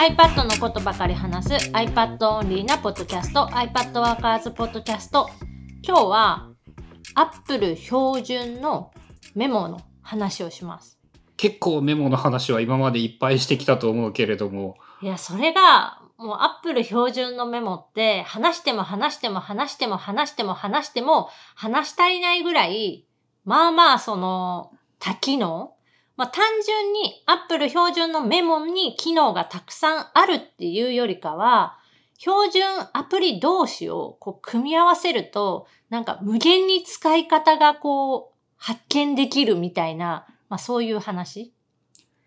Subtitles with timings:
[0.00, 5.28] iPad のことばかり話す iPad オンリーなポッドキャスト iPad ワーカーズポッドキャスト
[5.82, 6.48] 今日は
[7.14, 8.92] Apple 標準の
[9.34, 10.98] メモの話をします。
[11.36, 14.76] 結構メモの話は今までいっぱいしてきたと思うけれども。
[15.02, 23.06] いやそれがもう Apple 標準のメモって話しても話しても話しても話しても話しても話し足りないぐらい
[23.44, 25.74] まあまあその多機能
[26.20, 31.78] まあ単純に Apple 標準のメモに機能がたくさんあるっていうよりかは、
[32.18, 41.54] 標準アプリ同士をこう組み合わせると、なんか無限に使い方がこう発見できるみたいな、まあそういう話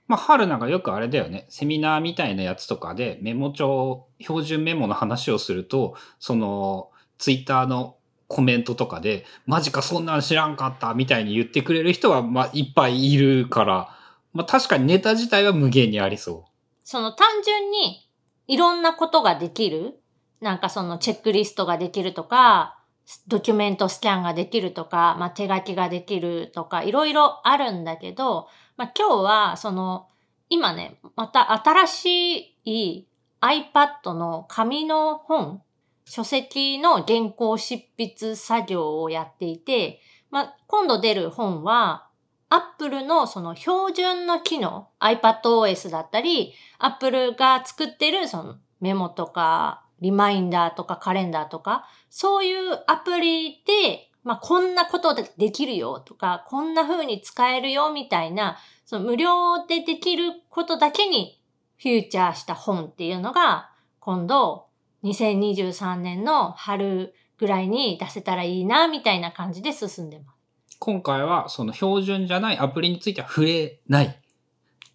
[0.07, 1.45] まあ、春なんかよくあれだよね。
[1.49, 6.89] セミナーみたいなやつとかでメモ帳、標準メモの話をすると、その、
[7.19, 7.97] ツイッターの
[8.33, 13.95] コメントとかで、マジかそんなん知らんかったみたいに言ってくれる人は、まあ、いっぱいいるから、
[14.33, 16.51] まあ、確かにネタ自体は無限にありそう。
[16.83, 18.09] その単純に
[18.47, 19.99] いろんなことができる
[20.41, 22.77] なんかそのチェックリストができるとか、
[23.27, 30.07] ドキュメントスキャンができるとか、まあ、手書きができるとか、いろいろあるんだけど、まあ、今日はその、
[30.49, 33.07] 今ね、また新しい
[33.41, 35.61] iPad の紙の本
[36.05, 40.01] 書籍の原稿執筆作業をやっていて、
[40.31, 42.07] まあ、今度出る本は、
[42.49, 61.41] Apple のその標準の機能、iPadOS だったり、Apple が作ってるそのメモとか、リマインダーとかカレンダーとか、そういうアプリで、まあ、こんなことでできるよとか、こんな風に使えるよみたいな、その無料でできることだけに
[61.77, 64.67] フューチャーした本っていうのが、今度
[65.03, 70.77] 2023年の春ぐらいに出せたらいいな、みたいな感じで進んでます。
[70.79, 74.19] 今回はその標準じゃないアプリについては触れない。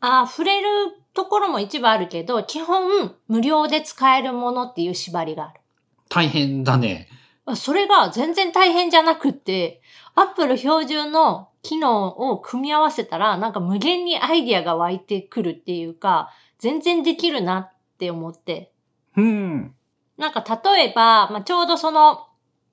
[0.00, 0.68] ああ、触れる
[1.14, 5.60] ところも一部あるけど、基本無料で使えるものっていう縛りがある。
[6.08, 7.08] 大変だね。
[7.56, 9.80] それが全然大変じゃなくって、
[10.14, 18.72] アップル標準の機能を組み合わせたら、なんか無限にアイディアが湧いてくるっていうか、全然できるなって思って。
[19.16, 19.74] うん。
[20.18, 22.26] なんか例えば、まあ、ちょうどその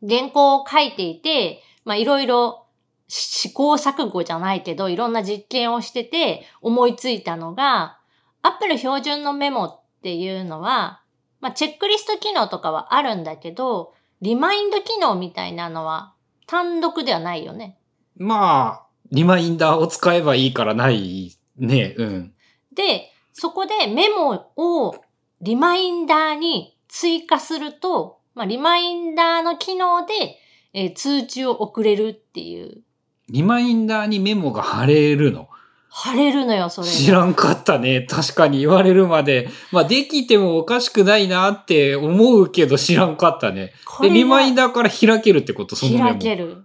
[0.08, 2.66] 原稿を書いていて、まあ、いろいろ
[3.08, 8.00] 試行錯誤じゃないけど、いろんな実験をしてて思いついたのが、
[8.42, 11.02] Apple 標準のメモっていうのは、
[11.40, 16.14] まあ、チェックリスト機能とかはあるんだけど、リマインド機能みたいなのは
[16.48, 17.78] 単独ではないよね。
[18.18, 22.34] まあ、リマインダーを使えばいいからないね、うん。
[22.74, 24.96] で、そこでメモを
[25.42, 30.40] リマインダーに追加すると、まあ、リマインダーの機能で、
[30.74, 32.84] えー、通知を送れるっていう。
[33.28, 35.50] リマインダーにメモが貼れるの？
[35.90, 36.88] 貼れるのよ、それ。
[36.88, 38.08] 知らんかったね。
[38.10, 39.50] 確かに言われるまで。
[39.74, 43.74] まあ、できてもおかしくないなって思うけど知らんかったね。
[44.02, 45.76] で、リマインダーから開けるってこと？
[45.76, 46.64] その開ける。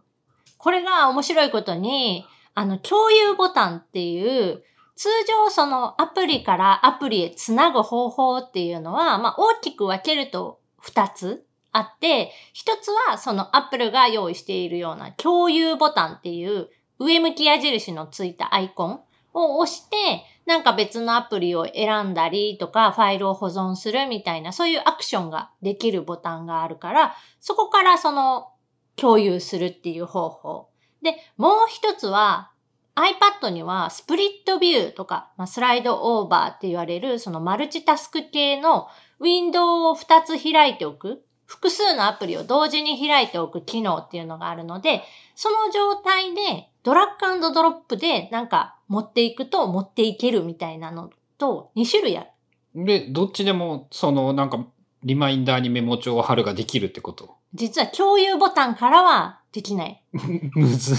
[0.59, 2.25] これが面白いことに、
[2.55, 4.63] あの、共有ボタンっていう、
[5.01, 16.69] 通常そのアプリからアプリへつなぐ方法っていうのは、まあ、大きく分けると2つあって、1つはそのアップルが用意しているような共有ボタンっていう
[16.99, 19.01] 上向き矢印のついたアイコン
[19.33, 19.97] を押して、
[20.45, 28.49] なんか別のアプリを選んだりとか、ファイルを保存するみたいな、そういうアクションができるボタンがあるから、そこからその
[28.97, 30.69] 共有するっていう方法。
[31.01, 32.51] で、もう一つは、
[32.95, 38.89] iPad にはスプリットビューとか、まあ、スライドオーバーって言われるそのマルチタスク系の
[39.21, 45.03] ウィンドウを2つ開いておく、複数のアプリを同時に開いておく機能っていうのがあるので、
[45.35, 52.27] その状態でドラッグドロップでなんか持っていくと持っていけるみたいなのと2種類あ
[52.75, 52.85] る。
[52.85, 54.65] で、どっちでもそのなんか
[55.03, 57.35] リマインダーにメモ帳を貼るができるってこと？
[57.55, 60.03] 実は共有ボタンからはできない。
[60.55, 60.95] むず。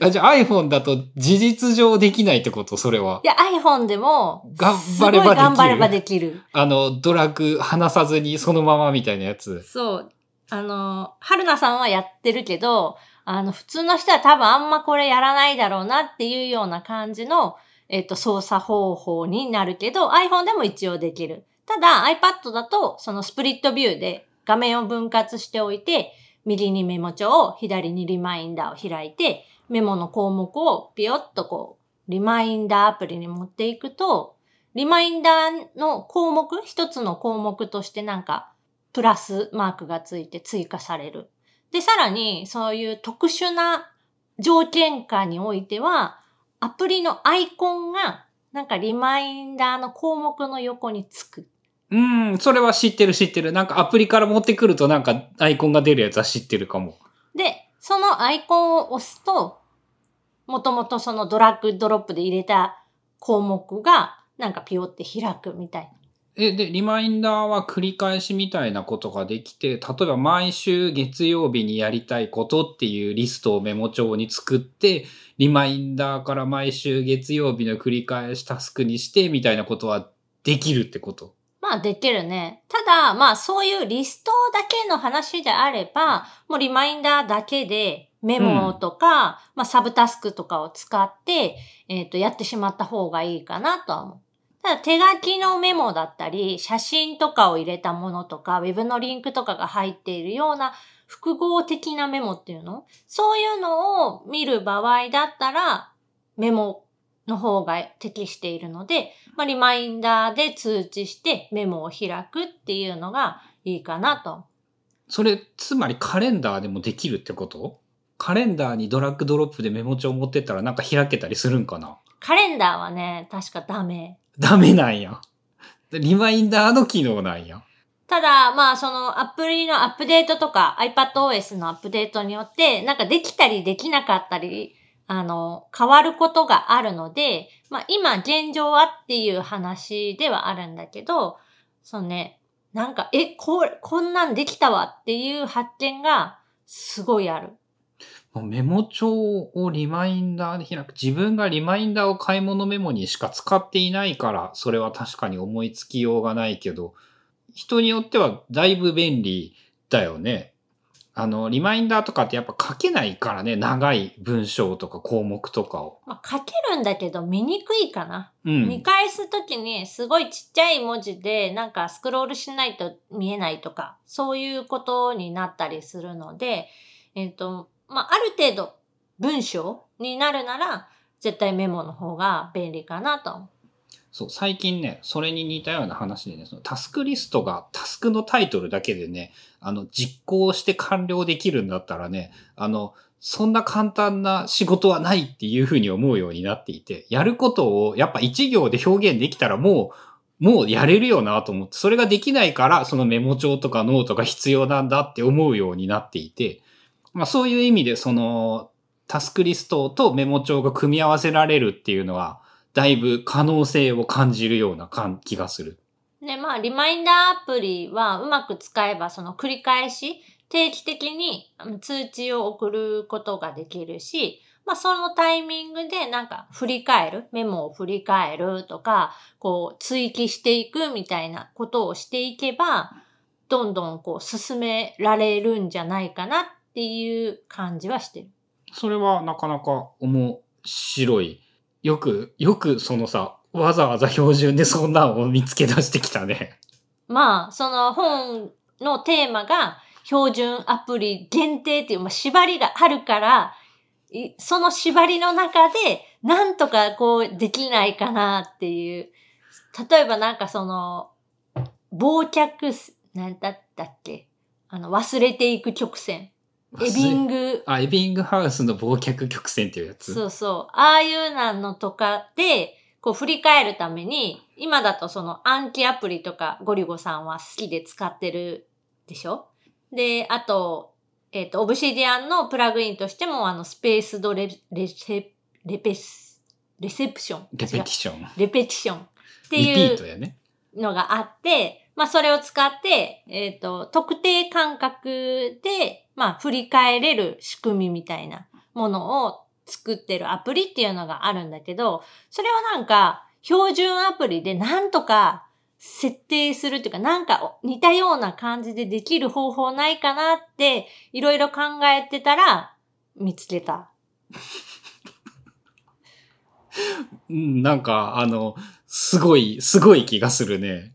[0.00, 2.76] あ、じゃあ iPhone だと事実上できないってこと？
[2.76, 3.20] それは。
[3.24, 5.36] いや、iPhone でも、頑張ればできる。
[5.36, 6.42] 頑張ればできる。
[6.52, 9.62] あの、ドラッグ離さずにそのままみたいなやつ。
[9.62, 10.12] そう。
[10.50, 17.56] あの、春菜さんはやってるけど、あの、普通の人は多分あんまこれやらないだろうなっていうような感じの、
[17.88, 21.44] えっと、操作方法になるけど、iPhone でも一応できる。
[21.64, 26.12] ただ iPad だと、そのスプリットビューで画面を分割しておいて、
[26.44, 34.36] 右にメモ帳、左にリマインダーを開いて、メモの項目をピヨッとこう、リマインダーアプリに持っていくと、
[34.74, 38.52] リマインダーの項目、一つの項目としてなんか、
[38.92, 41.30] プラスマークがついて追加される。
[41.72, 43.90] で、さらに、そういう特殊な
[44.38, 46.20] 条件下においては、
[46.60, 51.46] アプリのアイコンがなんかリマインダーの項目の横につく。
[51.90, 53.52] うん、それは知ってる知ってる。
[53.52, 56.98] なんかアプリから持ってくるとなんかアイコンが出るやつは知ってるかも。
[57.34, 59.61] で、そのアイコンを押すと、
[60.46, 62.84] もともとそのドラッグドロップで入れた
[63.18, 65.90] 項目が、なんかピヨって開くみたいな。
[66.34, 75.04] え、で、リマインダーは繰り返しみたいなことができて、例えば毎週月曜日にやりたいことっていうリストをメモ帳に作って、
[75.36, 80.08] リマインダーから毎週月曜日の繰り返しタスクにしてみたいなことは
[80.42, 81.34] できるってこと？
[81.60, 82.64] まあできるね。
[82.68, 91.56] ただ、まあそういうリストだけの話であれば、もうリマインダーだけでメモとか、まあサブタスクとかを使って、
[91.88, 94.20] えっ、と、やってしまった方がいいかなとは思う。
[94.62, 100.72] ただ手書きのメモだったり、写真とかを入れたものとか、ウェブのリンクとかが入っているような
[101.06, 102.86] 複合的なメモっていうの？
[103.08, 105.92] そういうのを見る場合だったら、
[106.36, 106.84] メモ
[107.26, 114.44] の方が適しているので、まあ、リマインダーで通知してメモを開くっていうのがいいかなと。
[115.08, 117.81] それ、つまりカレンダーでもできるってこと？
[118.24, 121.98] カレンダーにドラッグドロップでメモ帳持ってったらなんか開けたりするんかな？
[122.20, 124.16] カレンダーはね、確かダメ。
[124.38, 125.20] ダメなんや。
[125.90, 127.64] リマインダーの機能なんや。
[128.06, 134.76] ただ、まあ、そのアプリのアップデートとか iPadOS のアップデートによって、なんかできたりできなかったり、
[135.08, 141.38] あの、変わることがあるので、まあ、今現状はっていう話ではあるんだけど、
[141.82, 142.38] そうね、
[142.72, 147.54] なんか、え、こう、こんなんできたわっていう発見がすごいある。
[148.32, 150.94] もうメモ帳をリマインダーで開く。
[150.94, 156.94] 自分がリマインダーを買い物メモにしか使っていないから、それは確かに思いつきようがないけど、
[157.54, 159.54] 人によってはだいぶ便利
[159.90, 160.52] だよね。
[161.14, 166.00] あの、リマインダーとかってやっぱ書けないからね、長い文章とか項目とかを。
[166.06, 168.32] まあ、書けるんだけど見にくいかな。
[168.46, 168.66] うん。
[168.66, 176.68] 見返すときにすごいちっちゃい文字でなんかスクロールしないと見えないとか、そういうことになったりするので、
[177.14, 178.74] えっ、と、まあ、ある程度
[179.18, 180.88] 文章になるなら
[181.20, 183.48] 絶対メモの方が便利かなと。
[184.10, 199.92] そう、最近ね、それに似たような話でね、そのタスクリストがタスクのタイトルだけでね、あの、実行して完了できるんだったらね、あの、そんな簡単な仕事はないっていうふうに思うようになっていて、やることをやっぱ一行で表現できたらも
[200.40, 206.62] う、もうやれるよなと思って、それができないから、そのメモ帳とかノートが必要なんだって思うようになっていて、
[207.12, 208.70] まあそういう意味で、その、
[209.06, 212.40] タスクリストとメモ帳が組み合わせられるっていうのは、
[212.72, 214.88] だいぶ可能性を感じるような
[215.24, 215.78] 気がする。
[216.22, 232.92] で、まあ、リマインダーアプリはうまく使えば、その繰り返し、定期的に通知を送ることができるし、まあ、そのタイミングでなんか振り返る、メモを振り返るとか、こう追記していくみたいなことをしていけば、
[233.48, 238.28] どんどんこう進められるんじゃないかなっていう感じはしてる。
[238.72, 241.40] それはなかなか面白い。
[241.82, 246.58] よく、よくそのさ、わざわざ標準でそんなんを見つけ出してきたね。
[247.08, 253.54] まあ、その本のテーマが標準アプリ限定っていう、まあ、縛りがあるから、
[254.10, 255.74] いその縛りの中で、
[256.22, 259.10] なんとかこうできないかなっていう。
[259.90, 261.10] 例えばなんかその、
[261.92, 264.28] 忘却す、なんだったっけ？
[264.68, 266.30] あの、忘れていく曲線。
[266.80, 270.14] エビング、あ、エビングハウスの忘却曲線っていうやつ？
[270.14, 270.72] そうそう。
[270.72, 278.68] ああいうなのとかで、こう振り返るために、今だとその暗記アプリとかゴリゴさんは好きで使ってる
[279.06, 279.48] でしょ？
[279.92, 280.94] で、あと、
[281.32, 286.42] えっ、と、オブシディアンのプラグインとしても、あの、スペースドレレセ、レペス、
[286.80, 287.48] レセプション。
[287.52, 288.26] レペティション。
[288.36, 288.96] レペティション。
[288.98, 289.00] っ
[289.50, 290.34] ていう。
[290.74, 305.46] のがあって、まあそれを使って、えっ、と、特定間隔で、まあ振り返れる仕組みみたいなものを作ってるアプリっていうのがあるんだけど、それはなんか標準アプリでなんとか
[305.78, 312.76] 設定するっていうか、なんか似たような感じでできる方法ないかなっていろいろ考えてたら
[313.16, 313.90] 見つけた。
[317.28, 318.56] なんか、あの、
[318.86, 320.92] すごい、すごい気がするね。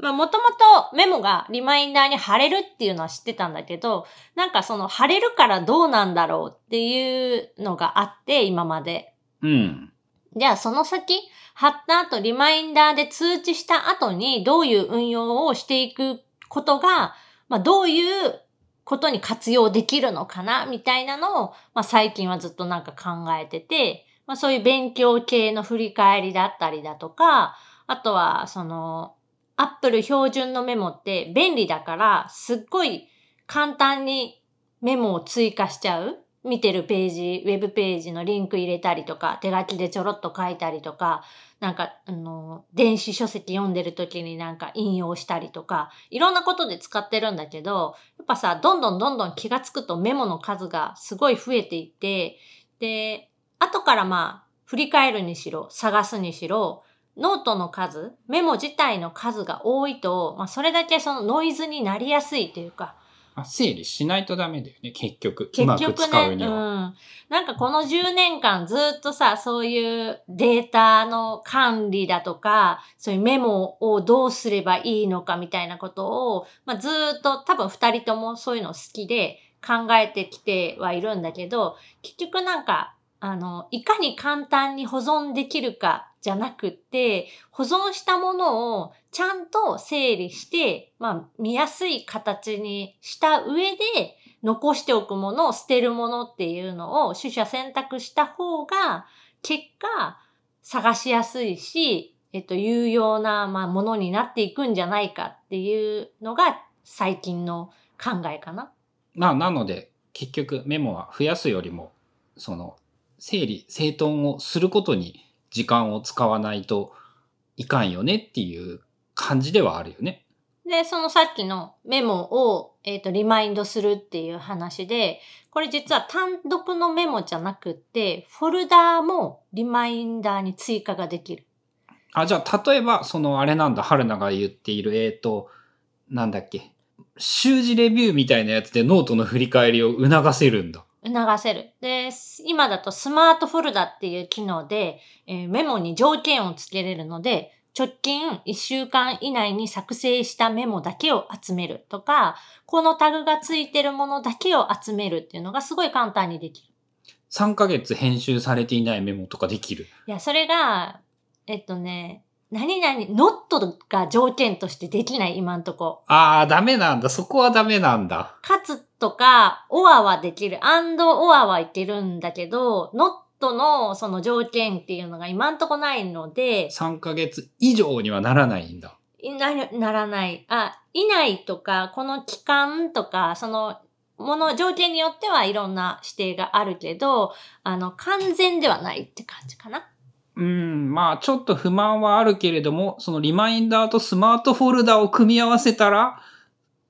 [0.00, 0.44] まあ、もとも
[0.90, 9.14] とメモがリマインダーに貼れるっていうのは知ってたんだけど、なんかその貼れるからどうなんだろうっていうのがあって、今まで。
[9.42, 9.92] うん。
[10.36, 11.18] じゃあその先、
[11.54, 17.14] 貼った後、リマインダーで通知した後にどういう運用をしていくことが、
[17.48, 18.40] まあ、どういう
[18.84, 29.14] ことに活用できるのかなみたいなのを、まあ、最近はずっとなんか考えてて、まあそういう勉強系の振り返りだったりだとか、あとはその、
[29.60, 33.08] アップル標準のメモって便利だから、すっごい
[33.46, 34.40] 簡単に
[34.80, 36.18] メモを追加しちゃう。
[36.44, 41.24] 見てるページ、ウェブページのリンク入れたりとか、手書きでちょろっと書いたりとか、
[41.58, 52.38] なんか、あの、電子書籍読んでる時になんか引用したりとか、いろんなことで使ってるんだけど、やっぱさ、どんどんどんどん気がつくとメモの数がすごい増えていって、
[52.78, 56.84] で、後からまあ、振り返るにしろ、探すにしろ、
[57.18, 62.94] ノートの数、メモ自体の数が多いと、まあ、それだけそのノイズになりやすいというか、
[63.44, 65.50] 整理しないとダメだよね、結局。
[65.52, 66.94] 結局ね、うん。
[67.28, 93.78] なんかこの10年間ずっとさ、そういうデータの管理だとか、そういうメモをどうすればいいのかみたいなことを、まあ、ずっと多分二人ともそういうの好きで考えてきてはいるんだけど、結局なんか、あの、いかに簡単に保存できるかじゃなくて、保存したものをちゃんと整理して、まあ、見やすい形にした上で、
[94.42, 99.06] 残しておくものを捨てるものっていうのを取捨選択した方が、
[99.42, 100.18] 結果、
[100.62, 107.72] 探しやすいし、えっと、有用な、まあ、ものになっていくんじゃないかっていうのが最近の
[108.02, 108.70] 考えかな。
[109.14, 111.92] まあ、なので、結局メモは増やすよりも、
[112.36, 112.76] その、
[113.18, 116.92] 整理、整頓をすることに時間を使わないと
[117.56, 118.80] いかんよねっていう
[119.14, 120.24] 感じではあるよね。
[120.68, 131.46] で、そのさっきのメモを、えっ、ー、と、リマインドするっていう話で、これ実は単独のメモじゃなくって、フォルダーもリマインダーに追加ができる。
[132.12, 135.48] あ、じゃあ、例えば、そのあれなんだ、春菜が言っている、えっ、ー、と、
[136.10, 136.72] なんだっけ、
[137.16, 140.84] 週次レビューみたいなやつでノートの振り返りを促せるんだ。
[141.04, 141.70] 促せる。
[141.80, 142.10] で、
[142.44, 152.36] 今だとスマートフォルダっていう機能で、えー、メモに条件をつけれるので、直近1週間以内に作成したメモだけを集めるとか、
[152.66, 156.72] このタグがついてるものだけを集めるっていうのがすごい簡単にできる。
[157.30, 159.86] 3ヶ月編集されていないメモとかできる？
[160.06, 161.00] いや、それが、
[161.46, 166.02] えっとね、何々、ノットが条件としてできない、今んとこ。
[166.06, 167.10] ああ、ダメなんだ。
[167.10, 168.38] そこはダメなんだ。
[168.42, 170.64] かつとか、オアはできる。
[170.64, 176.70] アンドオアはいけるんだけど、ノットのその条件っていうのが今んとこないので。
[176.70, 178.98] 3ヶ月以上にはならないんだ。
[179.38, 180.46] な、ならない。
[180.48, 183.78] あ、いないとか、この期間とか、その、
[184.16, 189.86] もの、条件によってはいろんな指定があるけど、あの、完全ではないって感じかな。
[190.38, 196.22] うん、まあちょっと不満はあるけれども、そのリマインダーとスマートフォルダを組み合わせたら、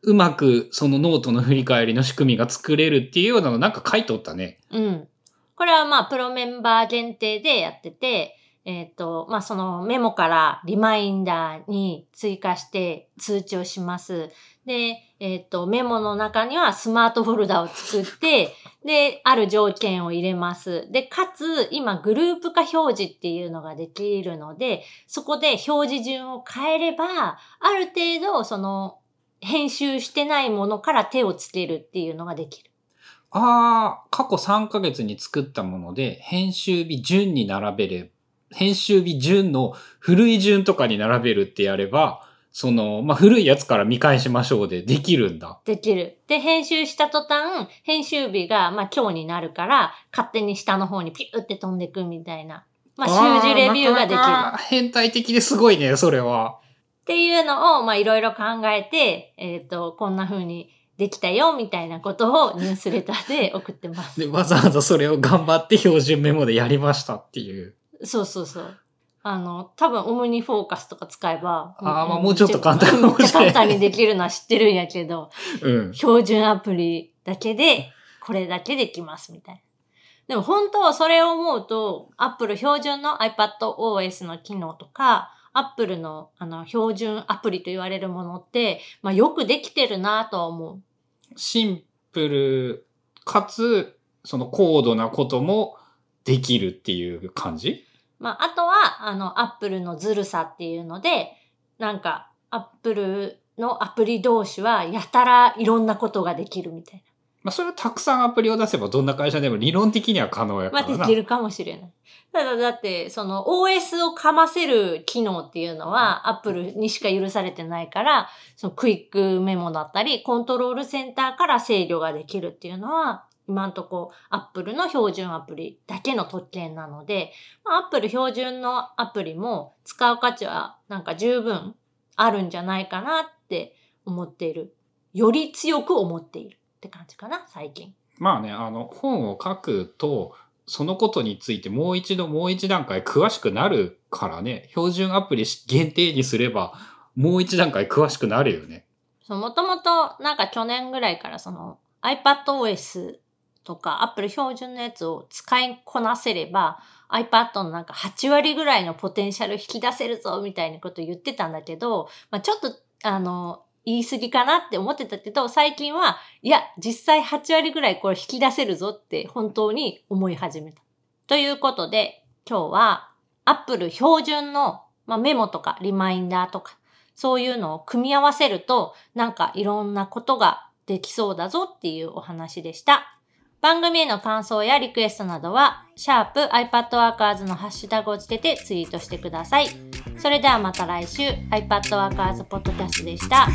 [0.02, 4.58] うまくそのノートの振り返りの仕組みが作れるっていうようなのなんか書いておったね。
[4.70, 5.08] うん。
[5.56, 8.36] これはまあプロメンバー限定でやってて、
[8.68, 14.28] えっ、ー、と、まあ、そのメモからリマインダーに追加して通知をします。
[14.66, 18.52] で、えっ、ー、と、メモの中にはスマートフォルダを作って、
[18.84, 20.87] で、ある条件を入れます。
[20.92, 28.98] で、かつ、今、グループ化表示っていうのができるので、そこで表示順を変えれば、ある程度、その、
[29.40, 32.70] 編集してないものから手をつけるっていうのができる。
[33.30, 38.17] ああ、過去3ヶ月に作ったもので、編集日順に並べれば
[38.50, 45.60] 編集日順の古い順とかに並べるってやれば、その、まあ、古いやつから見返しましょうでできるんだ。
[45.64, 46.18] できる。
[46.26, 52.66] で、編集した途端、編集日が、まあ、今日になるから、勝手に下の方にピューって飛んでくみたいな。
[52.96, 54.16] まあ、習字レビューができる。
[54.16, 56.58] なか変態的ですごいね、それは。
[57.02, 64.18] っていうのを、まあ、いろいろ考えて、えっ、ー、と、こんな風にできたよ、みたいなことをニュースレターで送ってます。
[64.18, 67.77] で、わざわざそれを頑張って標準メモでやりましたっていう。
[68.02, 68.76] そうそうそう。
[69.22, 71.76] あの、多分オムニフォーカスとか使えば。
[71.80, 73.32] ああ、まあもうちょっと簡単かもしれない。
[73.32, 75.30] 簡単にできるのは知ってるんやけど、
[75.62, 77.92] うん、標準アプリだけで、
[78.24, 79.60] これだけできますみたいな。
[80.28, 90.82] でも本当それを思うと、Apple 標準の iPadOS の機能とか、Apple のあの標準アプリと言われるものって、まあよくできてるなとは思う。
[91.36, 92.86] シンプル
[93.24, 95.76] かつ、その高度なことも
[96.24, 97.88] できるっていう感じ？
[98.18, 101.32] まあ、あとは、あの、アップルのずるさっていうので、
[101.78, 107.02] なんか、アップルのアプリ同士は、やたらいろんなことができるみたいな。
[107.44, 110.88] まあ、それはたくさんアプリを出せば、どんな会社でも理論的には可能やからな。
[110.88, 111.90] まあ、できるかもしれない。
[112.32, 127.32] ただ、だって、その OS をかませる機能っていうのは、アップルにしか許されてないから、そのクイックメモだったり、コントロールセンターから制御ができるっていうのは、今んとこ Apple の標準アプリだけの特権なので、
[127.64, 131.74] まあ、Apple 標準のアプリも使う価値はなんか十分
[132.16, 133.74] あるんじゃないかなって
[134.04, 134.74] 思っている。
[135.14, 137.94] より強く思っているって感じかな、最近。
[138.18, 140.34] まあね、あの、本を書くと、
[140.66, 146.74] そのことについてもう一度もう一段階詳しくなるからね、標準アプリ限定にすれば、
[147.16, 148.86] もう一段階詳しくなるよね。
[149.22, 153.18] そう、もともとなんか去年ぐらいからその iPadOS
[153.68, 170.82] とか Apple 標準のやつを使いこなせれば iPad のなんか8割ぐらいのポテンシャル引き出せるぞみたいなこと言ってたんだけど、まあ、ちょっとあの、言い過ぎかなって思ってたけど、最近は、いや、実際8割ぐらいこれ引き出せるぞって本当に思い始めた。
[171.26, 173.10] ということで、今日は
[173.44, 176.78] Apple 標準の、まあ、メモとかリマインダーとか、
[177.14, 183.17] そういうのを組み合わせると、なんかいろんなことができそうだぞっていうお話でした。
[183.60, 189.68] 番組への感想やリクエストなどは、シャープ iPadWorkers のハッシュタグをつけてツイートしてください。
[190.18, 193.48] それではまた来週、iPadWorkers Podcast でした。